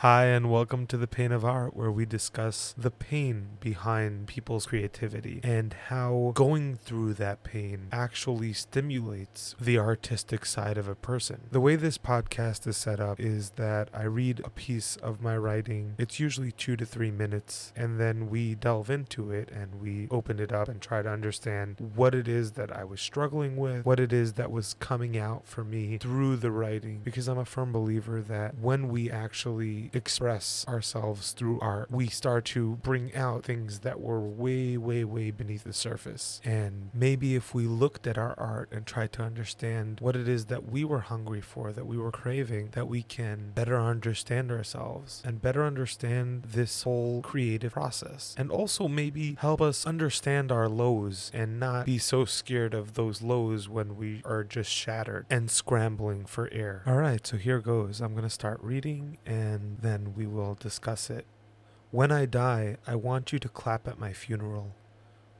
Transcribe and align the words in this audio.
Hi, 0.00 0.24
and 0.24 0.50
welcome 0.50 0.86
to 0.86 0.96
The 0.96 1.06
Pain 1.06 1.30
of 1.30 1.44
Art, 1.44 1.76
where 1.76 1.92
we 1.92 2.06
discuss 2.06 2.74
the 2.74 2.90
pain 2.90 3.58
behind 3.60 4.28
people's 4.28 4.64
creativity 4.64 5.40
and 5.42 5.74
how 5.88 6.32
going 6.34 6.76
through 6.76 7.12
that 7.12 7.44
pain 7.44 7.88
actually 7.92 8.54
stimulates 8.54 9.54
the 9.60 9.78
artistic 9.78 10.46
side 10.46 10.78
of 10.78 10.88
a 10.88 10.94
person. 10.94 11.42
The 11.50 11.60
way 11.60 11.76
this 11.76 11.98
podcast 11.98 12.66
is 12.66 12.78
set 12.78 12.98
up 12.98 13.20
is 13.20 13.50
that 13.56 13.90
I 13.92 14.04
read 14.04 14.40
a 14.42 14.48
piece 14.48 14.96
of 14.96 15.20
my 15.20 15.36
writing, 15.36 15.96
it's 15.98 16.18
usually 16.18 16.52
two 16.52 16.76
to 16.76 16.86
three 16.86 17.10
minutes, 17.10 17.74
and 17.76 18.00
then 18.00 18.30
we 18.30 18.54
delve 18.54 18.88
into 18.88 19.30
it 19.30 19.50
and 19.50 19.82
we 19.82 20.08
open 20.10 20.40
it 20.40 20.50
up 20.50 20.68
and 20.68 20.80
try 20.80 21.02
to 21.02 21.10
understand 21.10 21.92
what 21.94 22.14
it 22.14 22.26
is 22.26 22.52
that 22.52 22.74
I 22.74 22.84
was 22.84 23.02
struggling 23.02 23.58
with, 23.58 23.84
what 23.84 24.00
it 24.00 24.14
is 24.14 24.32
that 24.32 24.50
was 24.50 24.76
coming 24.80 25.18
out 25.18 25.46
for 25.46 25.62
me 25.62 25.98
through 25.98 26.36
the 26.36 26.50
writing, 26.50 27.02
because 27.04 27.28
I'm 27.28 27.36
a 27.36 27.44
firm 27.44 27.70
believer 27.70 28.22
that 28.22 28.56
when 28.58 28.88
we 28.88 29.10
actually 29.10 29.89
express 29.96 30.64
ourselves 30.68 31.32
through 31.32 31.60
art, 31.60 31.90
we 31.90 32.08
start 32.08 32.44
to 32.46 32.76
bring 32.82 33.14
out 33.14 33.44
things 33.44 33.80
that 33.80 34.00
were 34.00 34.20
way, 34.20 34.76
way, 34.76 35.04
way 35.04 35.30
beneath 35.30 35.64
the 35.64 35.72
surface. 35.72 36.40
And 36.44 36.90
maybe 36.94 37.34
if 37.34 37.54
we 37.54 37.66
looked 37.66 38.06
at 38.06 38.18
our 38.18 38.34
art 38.38 38.68
and 38.72 38.86
tried 38.86 39.12
to 39.12 39.22
understand 39.22 39.98
what 40.00 40.16
it 40.16 40.28
is 40.28 40.46
that 40.46 40.70
we 40.70 40.84
were 40.84 41.00
hungry 41.00 41.40
for, 41.40 41.72
that 41.72 41.86
we 41.86 41.96
were 41.96 42.12
craving, 42.12 42.70
that 42.72 42.88
we 42.88 43.02
can 43.02 43.52
better 43.54 43.80
understand 43.80 44.50
ourselves 44.50 45.22
and 45.24 45.42
better 45.42 45.64
understand 45.64 46.44
this 46.44 46.82
whole 46.82 47.22
creative 47.22 47.72
process. 47.72 48.34
And 48.38 48.50
also 48.50 48.88
maybe 48.88 49.36
help 49.40 49.60
us 49.60 49.86
understand 49.86 50.50
our 50.52 50.68
lows 50.68 51.30
and 51.34 51.58
not 51.60 51.86
be 51.86 51.98
so 51.98 52.24
scared 52.24 52.74
of 52.74 52.94
those 52.94 53.22
lows 53.22 53.68
when 53.68 53.96
we 53.96 54.22
are 54.24 54.44
just 54.44 54.70
shattered 54.70 55.26
and 55.30 55.50
scrambling 55.50 56.24
for 56.26 56.48
air. 56.52 56.82
All 56.86 56.96
right, 56.96 57.26
so 57.26 57.36
here 57.36 57.60
goes. 57.60 58.00
I'm 58.00 58.12
going 58.12 58.24
to 58.24 58.30
start 58.30 58.60
reading 58.62 59.18
and 59.26 59.78
then 59.80 60.14
we 60.16 60.26
will 60.26 60.54
discuss 60.54 61.10
it. 61.10 61.26
When 61.90 62.12
I 62.12 62.26
die, 62.26 62.76
I 62.86 62.94
want 62.94 63.32
you 63.32 63.38
to 63.40 63.48
clap 63.48 63.88
at 63.88 63.98
my 63.98 64.12
funeral. 64.12 64.74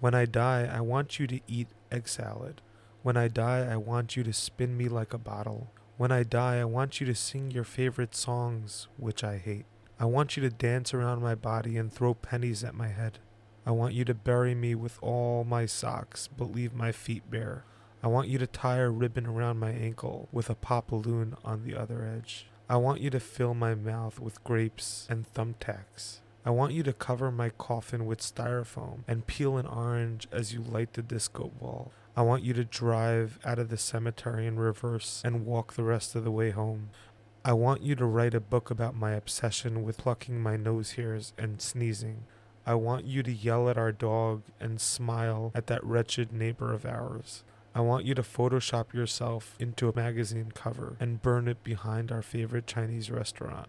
When 0.01 0.15
I 0.15 0.25
die, 0.25 0.69
I 0.73 0.81
want 0.81 1.19
you 1.19 1.27
to 1.27 1.41
eat 1.47 1.69
egg 1.93 2.09
salad. 2.09 2.61
When 3.03 3.17
I 3.17 3.29
die, 3.29 3.67
I 3.71 3.77
want 3.77 4.17
you 4.17 4.23
to 4.25 4.33
spin 4.33 4.77
me 4.77 4.89
like 4.89 5.15
a 5.15 5.19
bottle. 5.19 5.71
When 5.97 6.11
I 6.11 6.23
die, 6.23 6.59
I 6.59 6.65
want 6.65 7.01
you 7.01 7.07
to 7.07 7.15
sing 7.15 7.51
your 7.51 7.65
favorite 7.65 8.15
songs, 8.15 8.89
which 8.97 9.23
I 9.23 9.39
hate. 9.39 9.67
I 9.99 10.07
want 10.07 10.37
you 10.37 10.43
to 10.43 10.51
dance 10.51 10.95
around 10.95 11.23
my 11.23 11.35
body 11.35 11.77
and 11.77 11.93
throw 11.93 12.15
pennies 12.15 12.65
at 12.65 12.75
my 12.75 12.89
head. 12.89 13.19
I 13.67 13.73
want 13.73 13.93
you 13.93 14.05
to 14.07 14.15
bury 14.15 14.55
me 14.55 14.75
with 14.75 14.99
all 15.03 15.45
my 15.45 15.67
socks, 15.67 16.29
but 16.35 16.53
leave 16.53 16.75
my 16.75 16.91
feet 16.91 17.31
bare. 17.31 17.65
I 18.03 18.09
want 18.09 18.29
you 18.29 18.39
to 18.39 18.47
tie 18.47 18.79
a 18.79 18.89
ribbon 18.89 19.27
around 19.27 19.59
my 19.59 19.73
ankle 19.73 20.29
with 20.33 20.49
a 20.49 20.55
pop 20.55 20.89
balloon 20.89 21.37
on 21.45 21.65
the 21.65 21.77
other 21.77 22.03
edge. 22.03 22.47
I 22.71 22.77
want 22.77 23.01
you 23.01 23.11
to 23.11 23.19
fill 23.19 23.53
my 23.53 23.75
mouth 23.75 24.21
with 24.21 24.45
grapes 24.45 25.09
and 25.11 25.27
thumbtacks. 25.35 26.19
I 26.45 26.51
want 26.51 26.73
you 26.73 26.85
to 26.85 26.93
cover 26.93 27.33
my 27.33 27.49
coffin 27.49 28.07
with 28.07 28.21
styrofoam 28.21 29.01
and 29.09 29.27
peel 29.27 29.57
an 29.57 29.67
orange 29.67 30.29
as 30.31 30.55
you 30.55 30.61
light 30.63 30.93
the 30.93 31.03
disco 31.03 31.51
ball. 31.61 31.91
I 32.17 32.23
want 32.23 32.45
you 32.45 32.53
to 32.53 32.63
drive 32.63 33.41
out 33.45 33.59
of 33.59 33.71
the 33.71 33.77
cemetery 33.77 34.47
in 34.47 34.57
reverse 34.57 35.21
and 35.25 35.45
walk 35.45 35.73
the 35.73 35.83
rest 35.83 36.15
of 36.15 36.23
the 36.23 36.31
way 36.31 36.51
home. 36.51 36.91
I 37.45 37.55
want 37.55 37.83
you 37.83 37.97
to 37.97 38.05
write 38.05 38.35
a 38.35 38.41
book 38.41 38.71
about 38.71 38.95
my 38.95 39.15
obsession 39.15 39.83
with 39.83 39.99
plucking 39.99 40.41
my 40.41 40.57
nose 40.57 40.93
hairs 40.93 41.33
and 41.37 41.61
sneezing. 41.61 42.23
I 42.65 42.75
want 42.75 43.05
you 43.05 43.25
to 43.25 43.33
yell 43.33 43.69
at 43.69 43.79
our 43.79 43.91
dog 43.91 44.43
and 44.61 44.81
smile 44.81 45.51
at 45.57 45.67
that 45.67 45.83
wretched 45.83 46.33
neighbor 46.33 46.73
of 46.73 46.87
ours. 46.87 47.43
I 47.73 47.81
want 47.81 48.05
you 48.05 48.15
to 48.15 48.23
Photoshop 48.23 48.93
yourself 48.93 49.57
into 49.61 49.89
a 49.89 49.95
magazine 49.95 50.51
cover 50.53 50.97
and 50.99 51.23
burn 51.23 51.47
it 51.47 51.63
behind 51.63 52.11
our 52.11 52.23
favorite 52.23 52.67
Chinese 52.67 53.13
restaurant. 53.13 53.69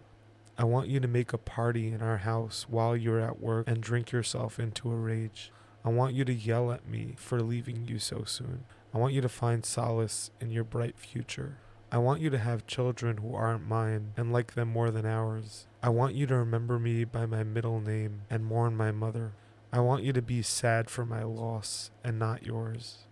I 0.58 0.64
want 0.64 0.88
you 0.88 0.98
to 0.98 1.08
make 1.08 1.32
a 1.32 1.38
party 1.38 1.92
in 1.92 2.02
our 2.02 2.18
house 2.18 2.66
while 2.68 2.96
you're 2.96 3.20
at 3.20 3.40
work 3.40 3.68
and 3.68 3.80
drink 3.80 4.10
yourself 4.10 4.58
into 4.58 4.90
a 4.90 4.96
rage. 4.96 5.52
I 5.84 5.90
want 5.90 6.14
you 6.14 6.24
to 6.24 6.34
yell 6.34 6.72
at 6.72 6.88
me 6.88 7.14
for 7.16 7.40
leaving 7.40 7.86
you 7.86 8.00
so 8.00 8.24
soon. 8.24 8.64
I 8.92 8.98
want 8.98 9.14
you 9.14 9.20
to 9.20 9.28
find 9.28 9.64
solace 9.64 10.32
in 10.40 10.50
your 10.50 10.64
bright 10.64 10.98
future. 10.98 11.58
I 11.92 11.98
want 11.98 12.20
you 12.20 12.30
to 12.30 12.38
have 12.38 12.66
children 12.66 13.18
who 13.18 13.34
aren't 13.34 13.68
mine 13.68 14.14
and 14.16 14.32
like 14.32 14.54
them 14.54 14.68
more 14.68 14.90
than 14.90 15.06
ours. 15.06 15.68
I 15.80 15.90
want 15.90 16.14
you 16.14 16.26
to 16.26 16.36
remember 16.36 16.78
me 16.78 17.04
by 17.04 17.24
my 17.26 17.44
middle 17.44 17.80
name 17.80 18.22
and 18.28 18.44
mourn 18.44 18.76
my 18.76 18.90
mother. 18.90 19.32
I 19.72 19.80
want 19.80 20.02
you 20.02 20.12
to 20.12 20.22
be 20.22 20.42
sad 20.42 20.90
for 20.90 21.06
my 21.06 21.22
loss 21.22 21.90
and 22.02 22.18
not 22.18 22.44
yours. 22.44 23.06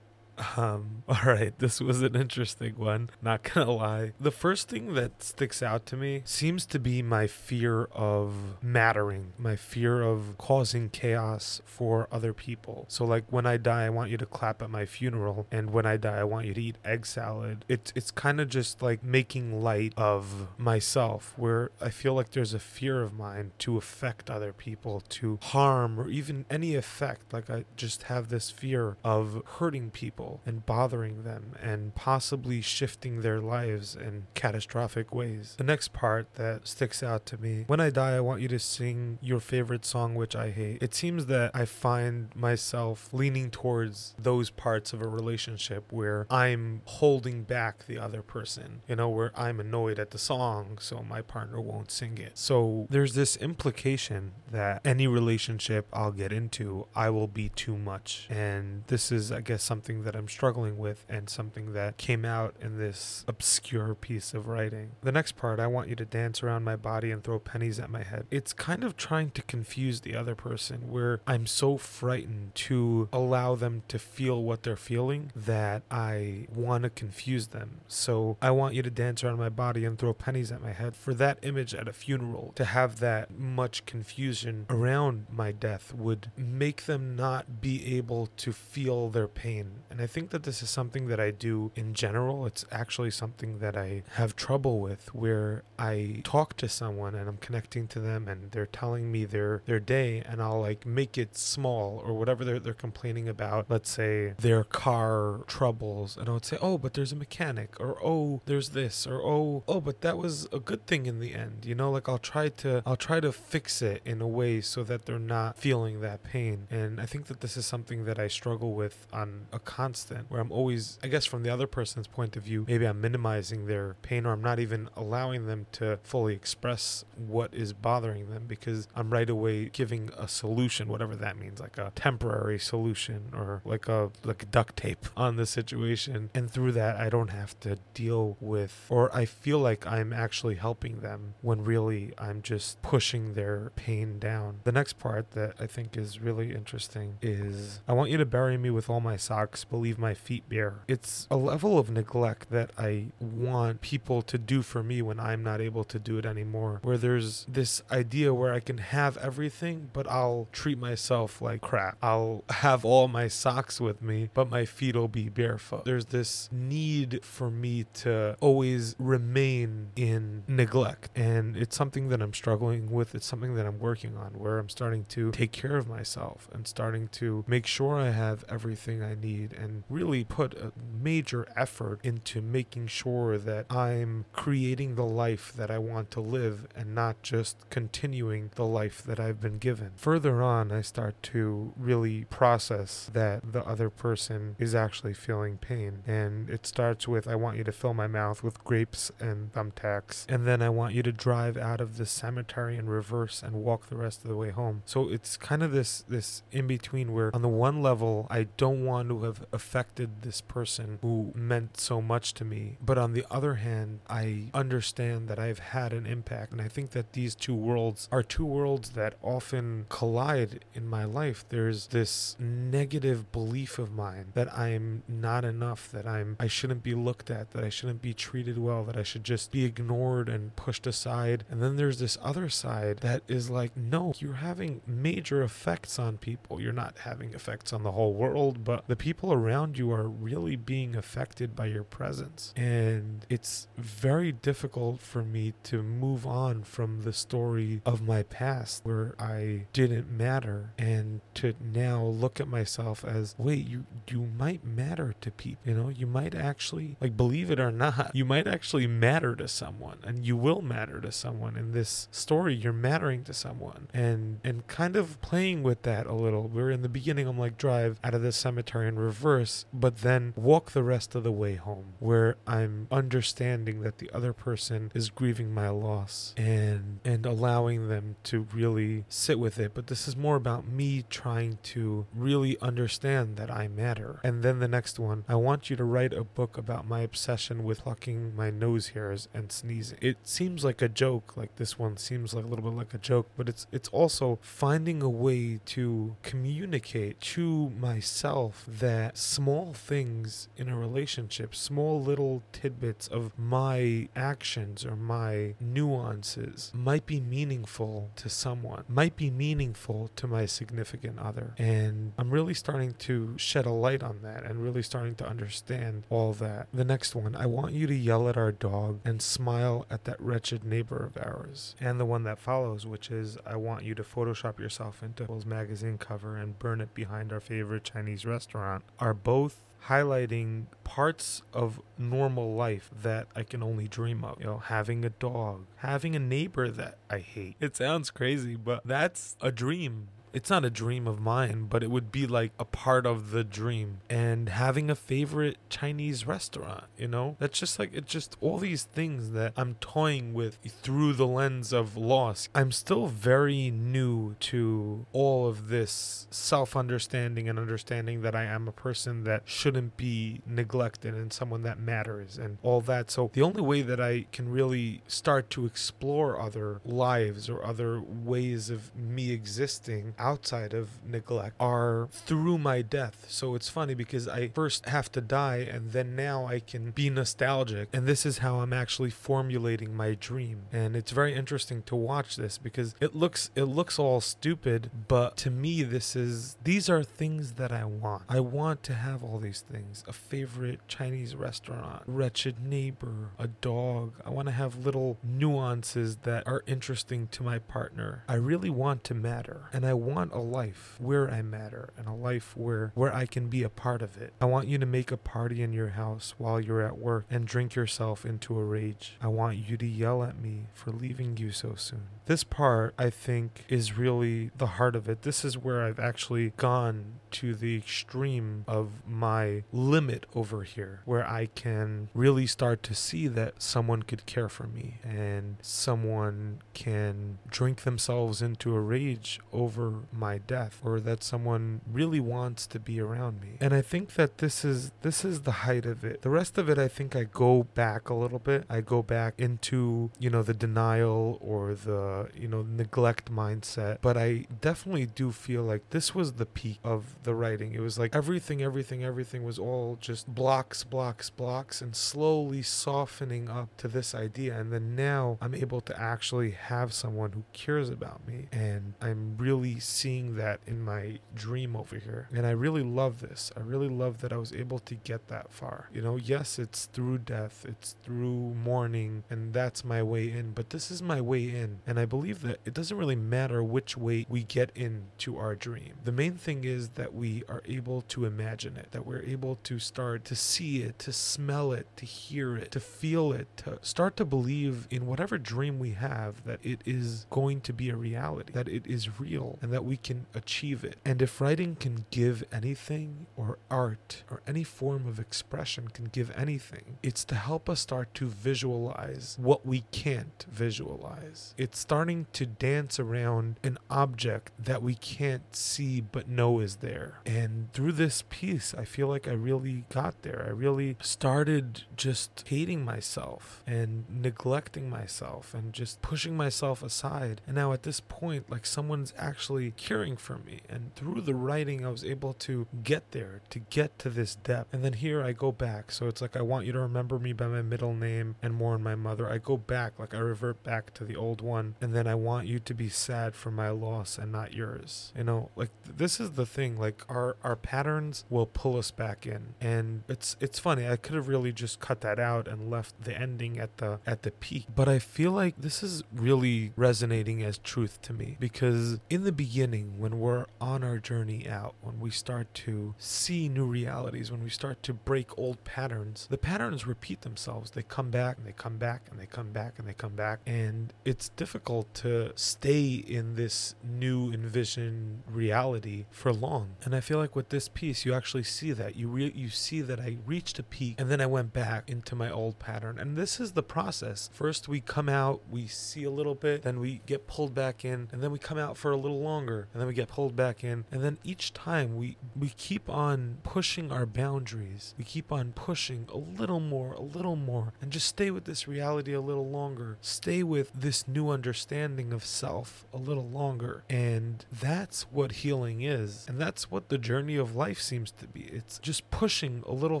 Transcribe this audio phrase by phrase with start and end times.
[0.56, 4.12] Um, all right, this was an interesting one, not gonna lie.
[4.20, 9.32] The first thing that sticks out to me seems to be my fear of mattering,
[9.38, 12.86] my fear of causing chaos for other people.
[12.88, 15.86] So like when I die, I want you to clap at my funeral, and when
[15.86, 17.64] I die, I want you to eat egg salad.
[17.68, 22.54] It's it's kind of just like making light of myself where I feel like there's
[22.54, 27.32] a fear of mine to affect other people, to harm or even any effect.
[27.32, 33.22] Like I just have this fear of hurting people and bothering them and possibly shifting
[33.22, 35.54] their lives in catastrophic ways.
[35.58, 38.58] The next part that sticks out to me when I die, I want you to
[38.58, 40.82] sing your favorite song, which I hate.
[40.82, 46.82] It seems that I find myself leaning towards those parts of a relationship where I'm
[46.84, 51.22] holding back the other person, you know, where I'm annoyed at the song, so my
[51.22, 52.32] partner won't sing it.
[52.38, 58.26] So there's this implication that any relationship I'll get into, I will be too much.
[58.30, 62.54] And this is, I guess, something that I'm struggling with and something that came out
[62.60, 64.92] in this obscure piece of writing.
[65.02, 67.90] The next part, I want you to dance around my body and throw pennies at
[67.90, 68.26] my head.
[68.30, 73.54] It's kind of trying to confuse the other person where I'm so frightened to allow
[73.54, 77.80] them to feel what they're feeling that I want to confuse them.
[77.88, 80.96] So I want you to dance around my body and throw pennies at my head.
[80.96, 86.30] For that image at a funeral, to have that much confusion around my death would
[86.36, 89.82] make them not be able to feel their pain.
[89.90, 92.44] And I think that this is something that I do in general.
[92.44, 97.38] It's actually something that I have trouble with where I talk to someone and I'm
[97.38, 101.38] connecting to them and they're telling me their their day and I'll like make it
[101.38, 103.64] small or whatever they're they're complaining about.
[103.70, 107.96] Let's say their car troubles and I would say, "Oh, but there's a mechanic," or
[108.04, 111.64] "Oh, there's this," or "Oh, oh, but that was a good thing in the end."
[111.64, 114.84] You know, like I'll try to I'll try to fix it in a way so
[114.84, 116.66] that they're not feeling that pain.
[116.70, 119.93] And I think that this is something that I struggle with on a constant
[120.28, 123.66] where I'm always, I guess, from the other person's point of view, maybe I'm minimizing
[123.66, 128.44] their pain or I'm not even allowing them to fully express what is bothering them
[128.46, 133.62] because I'm right away giving a solution, whatever that means, like a temporary solution or
[133.64, 136.30] like a like duct tape on the situation.
[136.34, 140.56] And through that, I don't have to deal with, or I feel like I'm actually
[140.56, 144.60] helping them when really I'm just pushing their pain down.
[144.64, 148.56] The next part that I think is really interesting is I want you to bury
[148.56, 150.76] me with all my socks, but leave my feet bare.
[150.88, 155.42] It's a level of neglect that I want people to do for me when I'm
[155.42, 156.80] not able to do it anymore.
[156.82, 161.98] Where there's this idea where I can have everything, but I'll treat myself like crap.
[162.02, 165.84] I'll have all my socks with me, but my feet will be barefoot.
[165.84, 171.10] There's this need for me to always remain in neglect.
[171.14, 173.14] And it's something that I'm struggling with.
[173.14, 176.66] It's something that I'm working on where I'm starting to take care of myself and
[176.66, 179.52] starting to make sure I have everything I need
[179.88, 180.72] really put a
[181.02, 186.66] major effort into making sure that I'm creating the life that I want to live
[186.76, 189.90] and not just continuing the life that I've been given.
[189.96, 196.02] Further on, I start to really process that the other person is actually feeling pain.
[196.06, 200.26] And it starts with I want you to fill my mouth with grapes and thumbtacks.
[200.28, 203.88] And then I want you to drive out of the cemetery in reverse and walk
[203.88, 204.82] the rest of the way home.
[204.84, 208.84] So it's kind of this this in between where on the one level I don't
[208.84, 212.76] want to have affected this person who meant so much to me.
[212.84, 216.52] But on the other hand, I understand that I've had an impact.
[216.52, 221.04] And I think that these two worlds are two worlds that often collide in my
[221.04, 221.44] life.
[221.48, 226.94] There's this negative belief of mine that I'm not enough, that I'm I shouldn't be
[226.94, 230.56] looked at, that I shouldn't be treated well, that I should just be ignored and
[230.56, 231.44] pushed aside.
[231.48, 236.18] And then there's this other side that is like, no, you're having major effects on
[236.18, 236.60] people.
[236.60, 239.43] You're not having effects on the whole world, but the people around
[239.76, 242.52] you are really being affected by your presence.
[242.56, 248.84] And it's very difficult for me to move on from the story of my past
[248.84, 254.64] where I didn't matter and to now look at myself as wait you you might
[254.64, 258.46] matter to people you know you might actually like believe it or not you might
[258.46, 263.24] actually matter to someone and you will matter to someone in this story you're mattering
[263.24, 267.26] to someone and and kind of playing with that a little where in the beginning
[267.26, 269.33] I'm like drive out of the cemetery in reverse
[269.72, 274.32] but then walk the rest of the way home where I'm understanding that the other
[274.32, 279.72] person is grieving my loss and and allowing them to really sit with it.
[279.74, 284.20] But this is more about me trying to really understand that I matter.
[284.22, 287.64] And then the next one I want you to write a book about my obsession
[287.64, 289.98] with plucking my nose hairs and sneezing.
[290.00, 292.98] It seems like a joke like this one seems like a little bit like a
[292.98, 300.48] joke but it's it's also finding a way to communicate to myself that small things
[300.56, 308.10] in a relationship small little tidbits of my actions or my nuances might be meaningful
[308.16, 311.54] to someone, might be meaningful to my significant other.
[311.58, 316.04] And I'm really starting to shed a light on that and really starting to understand
[316.10, 316.68] all that.
[316.72, 320.20] The next one, I want you to yell at our dog and smile at that
[320.20, 321.74] wretched neighbor of ours.
[321.80, 325.46] And the one that follows, which is, I want you to Photoshop yourself into People's
[325.46, 328.84] magazine cover and burn it behind our favorite Chinese restaurant,
[329.14, 334.38] are both highlighting parts of normal life that I can only dream of.
[334.40, 337.56] You know, having a dog, having a neighbor that I hate.
[337.60, 341.90] It sounds crazy, but that's a dream it's not a dream of mine, but it
[341.90, 344.00] would be like a part of the dream.
[344.10, 348.82] And having a favorite Chinese restaurant, you know, that's just like it's just all these
[348.82, 352.48] things that I'm toying with through the lens of loss.
[352.54, 358.66] I'm still very new to all of this self understanding and understanding that I am
[358.66, 363.10] a person that shouldn't be neglected and someone that matters and all that.
[363.10, 368.00] So the only way that I can really start to explore other lives or other
[368.00, 373.26] ways of me existing outside of neglect are through my death.
[373.28, 377.10] So it's funny because I first have to die and then now I can be
[377.10, 377.88] nostalgic.
[377.92, 380.62] And this is how I'm actually formulating my dream.
[380.72, 385.36] And it's very interesting to watch this because it looks it looks all stupid, but
[385.38, 388.22] to me this is these are things that I want.
[388.28, 390.04] I want to have all these things.
[390.08, 394.14] A favorite Chinese restaurant, wretched neighbor, a dog.
[394.24, 398.24] I want to have little nuances that are interesting to my partner.
[398.26, 402.06] I really want to matter and I want want a life where I matter and
[402.06, 404.32] a life where where I can be a part of it.
[404.40, 407.46] I want you to make a party in your house while you're at work and
[407.46, 409.16] drink yourself into a rage.
[409.20, 412.04] I want you to yell at me for leaving you so soon.
[412.26, 415.22] This part I think is really the heart of it.
[415.22, 421.26] This is where I've actually gone to the extreme of my limit over here where
[421.26, 427.38] I can really start to see that someone could care for me and someone can
[427.50, 433.00] drink themselves into a rage over my death or that someone really wants to be
[433.00, 433.58] around me.
[433.60, 436.22] And I think that this is this is the height of it.
[436.22, 438.64] The rest of it I think I go back a little bit.
[438.70, 444.16] I go back into, you know, the denial or the, you know, neglect mindset, but
[444.16, 447.72] I definitely do feel like this was the peak of the writing.
[447.72, 453.48] It was like everything everything everything was all just blocks blocks blocks and slowly softening
[453.48, 457.88] up to this idea and then now I'm able to actually have someone who cares
[457.90, 462.28] about me and I'm really seeing that in my dream over here.
[462.32, 463.52] And I really love this.
[463.56, 465.88] I really love that I was able to get that far.
[465.92, 470.70] You know, yes, it's through death, it's through mourning, and that's my way in, but
[470.70, 471.80] this is my way in.
[471.86, 475.94] And I believe that it doesn't really matter which way we get into our dream.
[476.04, 479.78] The main thing is that we are able to imagine it, that we're able to
[479.78, 484.16] start to see it, to smell it, to hear it, to feel it, to start
[484.16, 488.52] to believe in whatever dream we have that it is going to be a reality,
[488.52, 490.96] that it is real, and that we can achieve it.
[491.04, 496.30] And if writing can give anything, or art, or any form of expression can give
[496.36, 501.54] anything, it's to help us start to visualize what we can't visualize.
[501.56, 507.03] It's starting to dance around an object that we can't see but know is there.
[507.26, 510.44] And through this piece, I feel like I really got there.
[510.46, 517.40] I really started just hating myself and neglecting myself and just pushing myself aside.
[517.46, 520.60] And now at this point, like someone's actually caring for me.
[520.68, 524.72] And through the writing, I was able to get there, to get to this depth.
[524.72, 525.90] And then here I go back.
[525.90, 528.82] So it's like I want you to remember me by my middle name and mourn
[528.82, 529.28] my mother.
[529.28, 531.74] I go back, like I revert back to the old one.
[531.80, 535.12] And then I want you to be sad for my loss and not yours.
[535.16, 536.78] You know, like this is the thing.
[536.78, 539.54] Like our our patterns will pull us back in.
[539.60, 540.88] And it's it's funny.
[540.88, 544.22] I could have really just cut that out and left the ending at the at
[544.22, 544.66] the peak.
[544.74, 549.32] But I feel like this is really resonating as truth to me because in the
[549.32, 554.42] beginning when we're on our journey out, when we start to see new realities, when
[554.42, 557.72] we start to break old patterns, the patterns repeat themselves.
[557.72, 560.40] They come back and they come back and they come back and they come back
[560.46, 566.73] and it's difficult to stay in this new envisioned reality for long.
[566.84, 568.96] And I feel like with this piece you actually see that.
[568.96, 572.14] You re- you see that I reached a peak and then I went back into
[572.14, 572.98] my old pattern.
[572.98, 574.30] And this is the process.
[574.32, 578.08] First we come out, we see a little bit, then we get pulled back in,
[578.12, 580.64] and then we come out for a little longer, and then we get pulled back
[580.64, 580.84] in.
[580.90, 584.94] And then each time we we keep on pushing our boundaries.
[584.98, 588.66] We keep on pushing a little more, a little more, and just stay with this
[588.68, 589.98] reality a little longer.
[590.00, 593.84] Stay with this new understanding of self a little longer.
[593.88, 596.24] And that's what healing is.
[596.28, 596.38] And
[596.70, 598.48] what the journey of life seems to be.
[598.52, 600.00] It's just pushing a little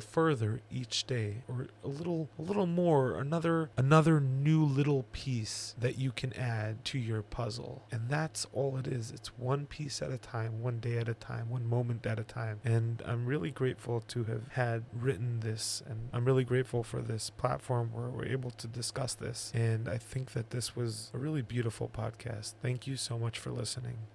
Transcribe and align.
further 0.00 0.60
each 0.70 1.06
day 1.06 1.42
or 1.48 1.68
a 1.82 1.88
little 1.88 2.28
a 2.38 2.42
little 2.42 2.66
more, 2.66 3.18
another 3.18 3.70
another 3.76 4.20
new 4.20 4.64
little 4.64 5.04
piece 5.12 5.74
that 5.78 5.98
you 5.98 6.12
can 6.12 6.32
add 6.34 6.84
to 6.86 6.98
your 6.98 7.22
puzzle. 7.22 7.86
And 7.90 8.08
that's 8.08 8.46
all 8.52 8.76
it 8.76 8.86
is. 8.86 9.10
It's 9.10 9.36
one 9.38 9.66
piece 9.66 10.02
at 10.02 10.10
a 10.10 10.18
time, 10.18 10.62
one 10.62 10.78
day 10.78 10.98
at 10.98 11.08
a 11.08 11.14
time, 11.14 11.50
one 11.50 11.66
moment 11.66 12.06
at 12.06 12.18
a 12.18 12.24
time. 12.24 12.60
And 12.64 13.02
I'm 13.06 13.26
really 13.26 13.50
grateful 13.50 14.00
to 14.08 14.24
have 14.24 14.48
had 14.52 14.84
written 14.92 15.40
this 15.40 15.82
and 15.88 16.08
I'm 16.12 16.24
really 16.24 16.44
grateful 16.44 16.82
for 16.82 17.00
this 17.00 17.30
platform 17.30 17.90
where 17.92 18.08
we're 18.08 18.26
able 18.26 18.50
to 18.50 18.66
discuss 18.66 19.14
this. 19.14 19.52
And 19.54 19.88
I 19.88 19.98
think 19.98 20.32
that 20.32 20.50
this 20.50 20.76
was 20.76 21.10
a 21.14 21.18
really 21.18 21.42
beautiful 21.42 21.88
podcast. 21.88 22.54
Thank 22.62 22.86
you 22.86 22.96
so 22.96 23.18
much 23.18 23.38
for 23.38 23.50
listening. 23.50 24.06